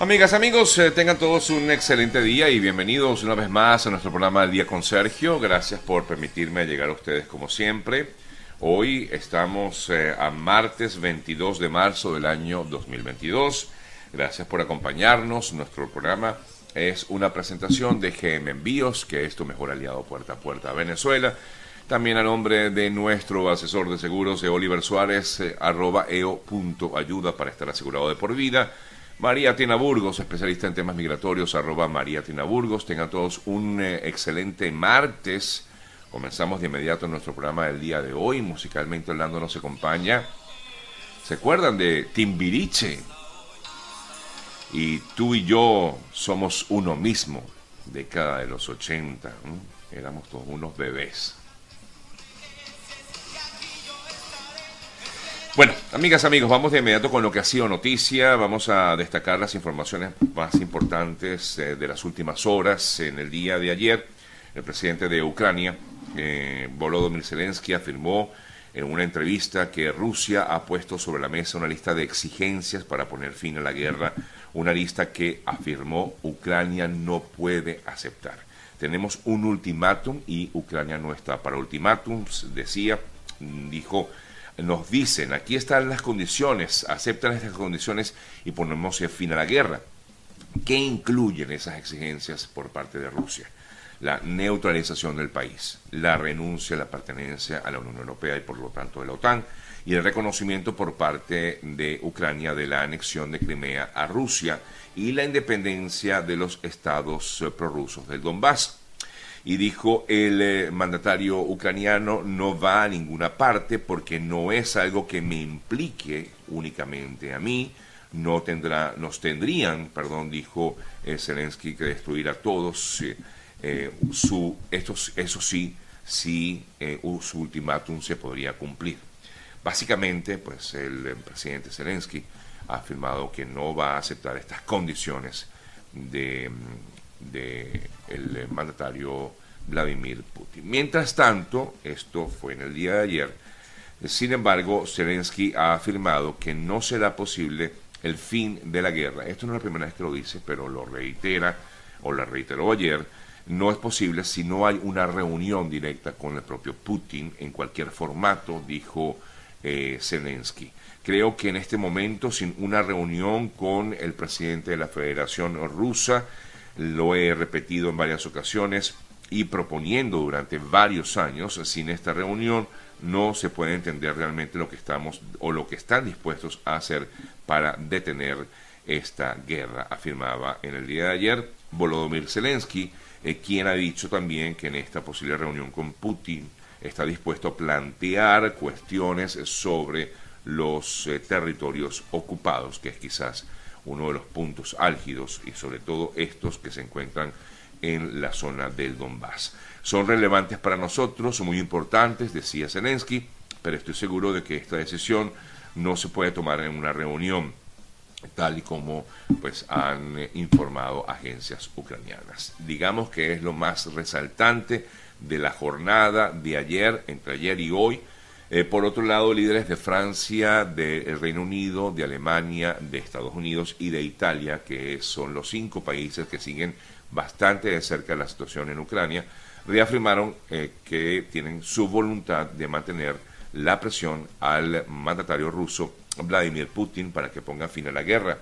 [0.00, 4.10] Amigas, amigos, eh, tengan todos un excelente día y bienvenidos una vez más a nuestro
[4.10, 5.38] programa del Día con Sergio.
[5.38, 8.10] Gracias por permitirme llegar a ustedes como siempre.
[8.58, 13.68] Hoy estamos eh, a martes 22 de marzo del año 2022.
[14.12, 15.52] Gracias por acompañarnos.
[15.52, 16.38] Nuestro programa
[16.74, 20.72] es una presentación de GM Envíos, que es tu mejor aliado puerta a puerta a
[20.72, 21.34] Venezuela.
[21.86, 27.50] También a nombre de nuestro asesor de seguros, de Oliver Suárez, eh, arroba eo.ayuda para
[27.50, 28.72] estar asegurado de por vida.
[29.18, 32.84] María Tina Burgos, especialista en temas migratorios, arroba María Tina Burgos.
[32.84, 35.66] Tengan todos un eh, excelente martes.
[36.10, 38.42] Comenzamos de inmediato nuestro programa del día de hoy.
[38.42, 40.24] Musicalmente hablando nos acompaña.
[41.24, 42.98] ¿Se acuerdan de Timbiriche?
[44.72, 47.44] Y tú y yo somos uno mismo,
[47.86, 49.32] década de los 80.
[49.92, 51.36] Éramos todos unos bebés.
[55.56, 58.34] Bueno, amigas, amigos, vamos de inmediato con lo que ha sido noticia.
[58.34, 62.98] Vamos a destacar las informaciones más importantes eh, de las últimas horas.
[62.98, 64.04] En el día de ayer,
[64.52, 65.76] el presidente de Ucrania,
[66.16, 68.32] eh, Volodymyr Zelensky, afirmó
[68.74, 73.08] en una entrevista que Rusia ha puesto sobre la mesa una lista de exigencias para
[73.08, 74.12] poner fin a la guerra,
[74.54, 78.40] una lista que afirmó Ucrania no puede aceptar.
[78.76, 82.98] Tenemos un ultimátum y Ucrania no está para ultimátums, decía,
[83.38, 84.10] dijo
[84.58, 89.80] nos dicen, aquí están las condiciones, aceptan estas condiciones y ponemos fin a la guerra.
[90.64, 93.48] ¿Qué incluyen esas exigencias por parte de Rusia?
[94.00, 98.58] La neutralización del país, la renuncia a la pertenencia a la Unión Europea y por
[98.58, 99.44] lo tanto de la OTAN,
[99.86, 104.60] y el reconocimiento por parte de Ucrania de la anexión de Crimea a Rusia
[104.96, 108.83] y la independencia de los estados eh, prorrusos del Donbass
[109.44, 115.06] y dijo el eh, mandatario ucraniano no va a ninguna parte porque no es algo
[115.06, 117.72] que me implique únicamente a mí,
[118.12, 123.02] no tendrá, nos tendrían, perdón, dijo eh, Zelensky, que destruir a todos.
[123.62, 126.64] Eh, su, estos, eso sí, sí
[127.20, 128.98] su ultimátum se podría cumplir.
[129.62, 132.22] Básicamente, pues el presidente Zelensky
[132.68, 135.46] ha afirmado que no va a aceptar estas condiciones
[135.92, 136.50] de
[137.32, 139.32] de el mandatario
[139.66, 140.68] Vladimir Putin.
[140.68, 143.34] Mientras tanto, esto fue en el día de ayer,
[144.06, 147.72] sin embargo, Zelensky ha afirmado que no será posible
[148.02, 149.26] el fin de la guerra.
[149.26, 151.56] Esto no es la primera vez que lo dice, pero lo reitera,
[152.02, 153.06] o la reiteró ayer,
[153.46, 157.90] no es posible si no hay una reunión directa con el propio Putin en cualquier
[157.90, 159.18] formato, dijo
[159.62, 160.70] eh, Zelensky.
[161.02, 166.24] Creo que en este momento, sin una reunión con el presidente de la Federación Rusa,
[166.76, 168.94] lo he repetido en varias ocasiones
[169.30, 172.68] y proponiendo durante varios años, sin esta reunión
[173.02, 177.08] no se puede entender realmente lo que estamos o lo que están dispuestos a hacer
[177.46, 178.46] para detener
[178.86, 182.92] esta guerra, afirmaba en el día de ayer Volodymyr Zelensky,
[183.22, 186.48] eh, quien ha dicho también que en esta posible reunión con Putin
[186.80, 190.12] está dispuesto a plantear cuestiones sobre
[190.44, 193.46] los eh, territorios ocupados, que es quizás
[193.84, 197.32] uno de los puntos álgidos y sobre todo estos que se encuentran
[197.82, 199.54] en la zona del Donbass.
[199.82, 203.26] Son relevantes para nosotros, son muy importantes, decía Zelensky,
[203.60, 205.32] pero estoy seguro de que esta decisión
[205.74, 207.52] no se puede tomar en una reunión
[208.34, 209.04] tal y como
[209.40, 212.54] pues han eh, informado agencias ucranianas.
[212.58, 214.86] Digamos que es lo más resaltante
[215.20, 218.00] de la jornada de ayer, entre ayer y hoy,
[218.50, 223.76] eh, por otro lado, líderes de Francia, del Reino Unido, de Alemania, de Estados Unidos
[223.78, 226.74] y de Italia, que son los cinco países que siguen
[227.10, 229.24] bastante de cerca la situación en Ucrania,
[229.66, 233.16] reafirmaron eh, que tienen su voluntad de mantener
[233.54, 238.38] la presión al mandatario ruso Vladimir Putin para que ponga fin a la guerra.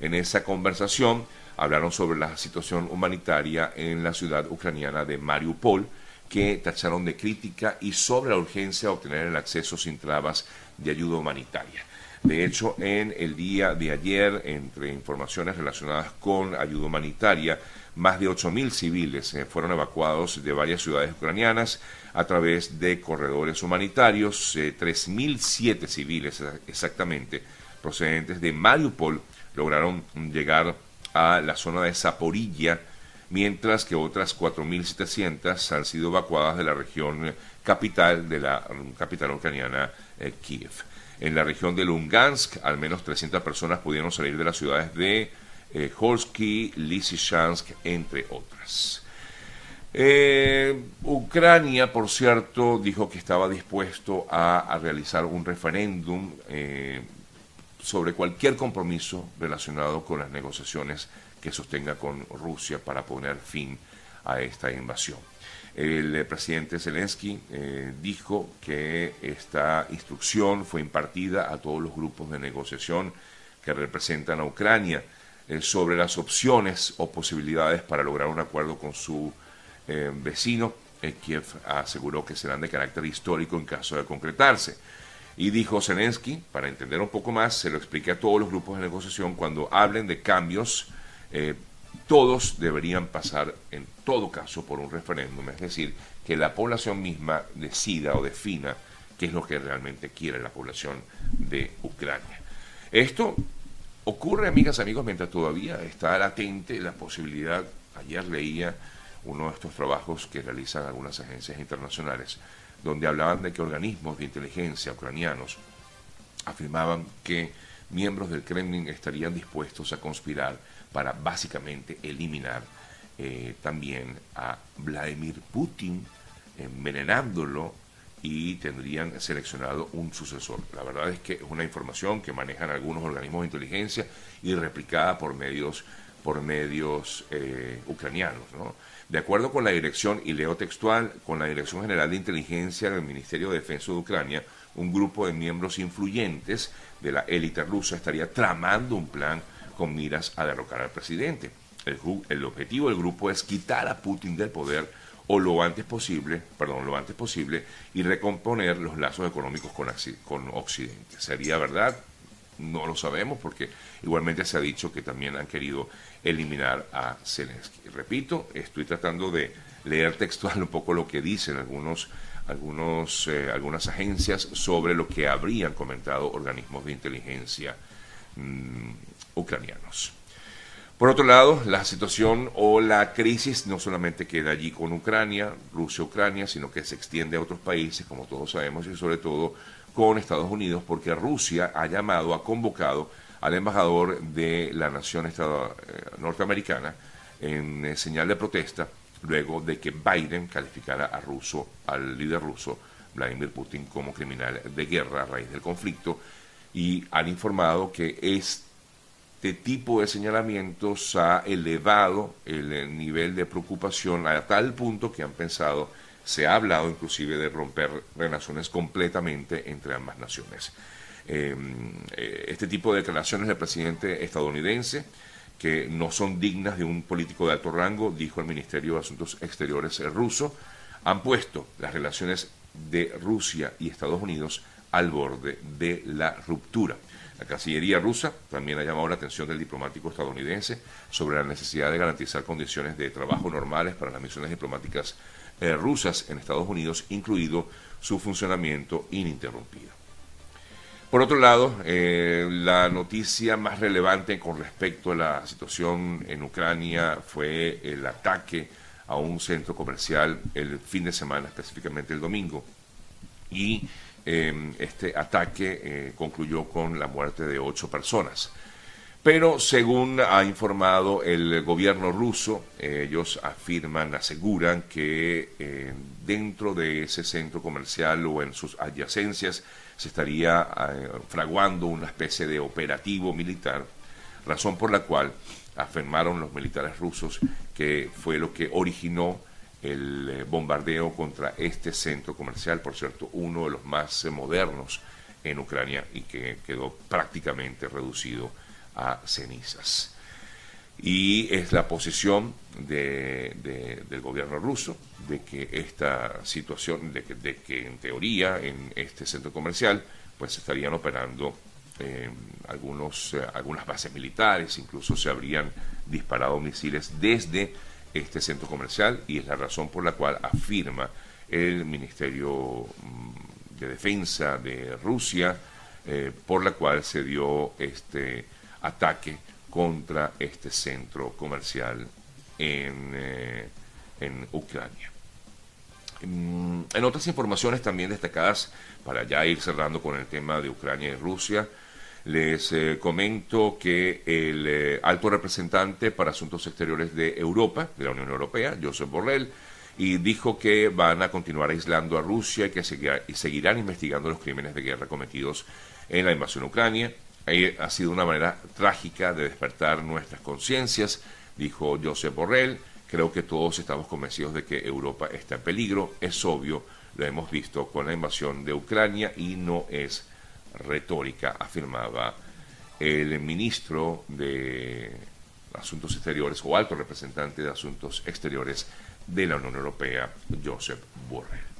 [0.00, 1.24] En esa conversación
[1.56, 5.86] hablaron sobre la situación humanitaria en la ciudad ucraniana de Mariupol,
[6.34, 10.44] que tacharon de crítica y sobre la urgencia de obtener el acceso sin trabas
[10.76, 11.84] de ayuda humanitaria.
[12.24, 17.60] De hecho, en el día de ayer, entre informaciones relacionadas con ayuda humanitaria,
[17.94, 21.78] más de 8.000 civiles eh, fueron evacuados de varias ciudades ucranianas
[22.12, 24.56] a través de corredores humanitarios.
[24.56, 27.44] 3.007 eh, civiles exactamente
[27.80, 29.20] procedentes de Mariupol
[29.54, 30.02] lograron
[30.32, 30.74] llegar
[31.12, 32.80] a la zona de Zaporilla
[33.30, 38.62] mientras que otras 4.700 han sido evacuadas de la región capital de la
[38.96, 39.90] capital ucraniana
[40.20, 40.70] eh, Kiev.
[41.20, 45.30] En la región de Lungansk, al menos 300 personas pudieron salir de las ciudades de
[45.72, 49.02] eh, Horsky, Lysychansk, entre otras.
[49.92, 56.32] Eh, Ucrania, por cierto, dijo que estaba dispuesto a, realizar un referéndum
[57.80, 61.08] sobre cualquier compromiso relacionado con las negociaciones
[61.44, 63.76] que sostenga con Rusia para poner fin
[64.24, 65.18] a esta invasión.
[65.76, 72.30] El eh, presidente Zelensky eh, dijo que esta instrucción fue impartida a todos los grupos
[72.30, 73.12] de negociación
[73.62, 75.04] que representan a Ucrania
[75.46, 79.30] eh, sobre las opciones o posibilidades para lograr un acuerdo con su
[79.86, 80.72] vecino.
[81.22, 84.78] Kiev aseguró que serán de carácter histórico en caso de concretarse.
[85.36, 88.78] Y dijo Zelensky, para entender un poco más, se lo expliqué a todos los grupos
[88.78, 90.88] de negociación, cuando hablen de cambios
[92.06, 95.94] todos deberían pasar en todo caso por un referéndum, es decir,
[96.26, 98.76] que la población misma decida o defina
[99.18, 101.02] qué es lo que realmente quiere la población
[101.32, 102.40] de Ucrania.
[102.90, 103.34] Esto
[104.04, 107.64] ocurre, amigas, amigos, mientras todavía está latente la posibilidad,
[107.96, 108.74] ayer leía
[109.24, 112.38] uno de estos trabajos que realizan algunas agencias internacionales,
[112.82, 115.56] donde hablaban de que organismos de inteligencia ucranianos
[116.44, 117.52] afirmaban que
[117.90, 120.58] miembros del Kremlin estarían dispuestos a conspirar
[120.92, 122.62] para básicamente eliminar
[123.18, 126.04] eh, también a Vladimir Putin,
[126.58, 127.74] envenenándolo
[128.22, 130.60] y tendrían seleccionado un sucesor.
[130.74, 134.06] La verdad es que es una información que manejan algunos organismos de inteligencia
[134.42, 135.84] y replicada por medios
[136.24, 138.42] por medios eh, ucranianos.
[139.10, 143.02] De acuerdo con la dirección, y leo textual, con la Dirección General de Inteligencia del
[143.02, 144.42] Ministerio de Defensa de Ucrania,
[144.76, 149.42] un grupo de miembros influyentes de la élite rusa estaría tramando un plan
[149.76, 151.50] con miras a derrocar al presidente.
[151.84, 154.90] El, objetivo del grupo es quitar a Putin del poder
[155.26, 159.88] o lo antes posible, perdón, lo antes posible y recomponer los lazos económicos con,
[160.24, 161.16] con Occidente.
[161.18, 161.96] ¿Sería verdad?
[162.58, 163.68] No lo sabemos porque
[164.02, 165.88] igualmente se ha dicho que también han querido
[166.22, 167.88] eliminar a Zelensky.
[167.90, 169.52] Repito, estoy tratando de
[169.84, 172.08] leer textual un poco lo que dicen algunos,
[172.48, 177.76] algunos, eh, algunas agencias sobre lo que habrían comentado organismos de inteligencia
[178.36, 178.90] mm,
[179.34, 180.12] ucranianos.
[180.98, 186.46] Por otro lado, la situación o la crisis no solamente queda allí con Ucrania, Rusia-Ucrania,
[186.46, 189.54] sino que se extiende a otros países, como todos sabemos, y sobre todo
[189.92, 193.10] con Estados Unidos, porque Rusia ha llamado, ha convocado
[193.40, 195.32] al embajador de la nación eh,
[196.18, 196.94] norteamericana
[197.40, 198.88] en eh, señal de protesta,
[199.26, 202.78] luego de que Biden calificara a ruso, al líder ruso,
[203.14, 206.20] Vladimir Putin, como criminal de guerra a raíz del conflicto,
[206.72, 208.64] y han informado que es
[209.44, 215.32] este tipo de señalamientos ha elevado el nivel de preocupación a tal punto que han
[215.32, 215.90] pensado,
[216.24, 220.72] se ha hablado inclusive de romper relaciones completamente entre ambas naciones.
[221.28, 225.04] Em, eh, este tipo de declaraciones del presidente estadounidense,
[225.58, 229.38] que no son dignas de un político de alto rango, dijo el Ministerio de Asuntos
[229.40, 230.54] Exteriores ruso,
[231.04, 232.50] han puesto las relaciones
[232.90, 236.96] de Rusia y Estados Unidos al borde de la ruptura.
[237.38, 240.80] La Cancillería rusa también ha llamado la atención del diplomático estadounidense
[241.10, 245.16] sobre la necesidad de garantizar condiciones de trabajo normales para las misiones diplomáticas
[245.60, 247.68] eh, rusas en Estados Unidos, incluido
[248.00, 250.03] su funcionamiento ininterrumpido.
[251.14, 257.20] Por otro lado, eh, la noticia más relevante con respecto a la situación en Ucrania
[257.24, 258.68] fue el ataque
[259.06, 262.64] a un centro comercial el fin de semana, específicamente el domingo,
[263.48, 263.88] y
[264.26, 268.50] Em, este ataque eh, concluyó con la muerte de ocho personas.
[269.24, 275.94] Pero según ha informado el gobierno ruso, ellos afirman, aseguran que eh,
[276.24, 279.64] dentro de ese centro comercial o en sus adyacencias
[279.96, 283.86] se estaría eh, fraguando una especie de operativo militar,
[284.46, 285.32] razón por la cual
[285.76, 287.40] afirmaron los militares rusos
[287.74, 289.40] que fue lo que originó
[289.82, 295.00] el eh, bombardeo contra este centro comercial, por cierto, uno de los más eh, modernos
[295.42, 298.50] en Ucrania y que quedó prácticamente reducido
[298.96, 300.14] a cenizas.
[300.98, 304.96] Y es la posición del gobierno ruso
[305.28, 310.02] de que esta situación, de que, en teoría en este centro comercial,
[310.38, 311.56] pues estarían operando
[311.98, 312.28] eh,
[312.68, 315.70] algunos, algunas bases militares, incluso se habrían
[316.06, 317.72] disparado misiles desde
[318.12, 321.10] este centro comercial y es la razón por la cual afirma
[321.48, 325.56] el Ministerio mm, de Defensa de Rusia,
[326.06, 328.44] eh, por la cual se dio este
[328.84, 329.38] ataque
[329.70, 332.06] contra este centro comercial
[332.58, 333.68] en, eh,
[334.20, 335.10] en Ucrania.
[336.22, 338.72] Mm, en otras informaciones también destacadas,
[339.04, 341.68] para ya ir cerrando con el tema de Ucrania y Rusia,
[342.24, 348.12] les eh, comento que el eh, alto representante para Asuntos Exteriores de Europa, de la
[348.12, 349.50] Unión Europea, Josep Borrell,
[349.98, 354.74] y dijo que van a continuar aislando a Rusia y que seguirán investigando los crímenes
[354.74, 355.66] de guerra cometidos
[356.08, 357.12] en la invasión a Ucrania.
[357.78, 361.22] Ha sido una manera trágica de despertar nuestras conciencias,
[361.56, 362.78] dijo Josep Borrell.
[363.10, 366.14] Creo que todos estamos convencidos de que Europa está en peligro.
[366.20, 366.84] Es obvio,
[367.16, 370.24] lo hemos visto con la invasión de Ucrania y no es
[370.74, 372.34] retórica, afirmaba
[372.98, 375.16] el ministro de
[375.74, 378.86] Asuntos Exteriores o alto representante de Asuntos Exteriores
[379.26, 380.32] de la Unión Europea,
[380.64, 381.64] Josep Borrell.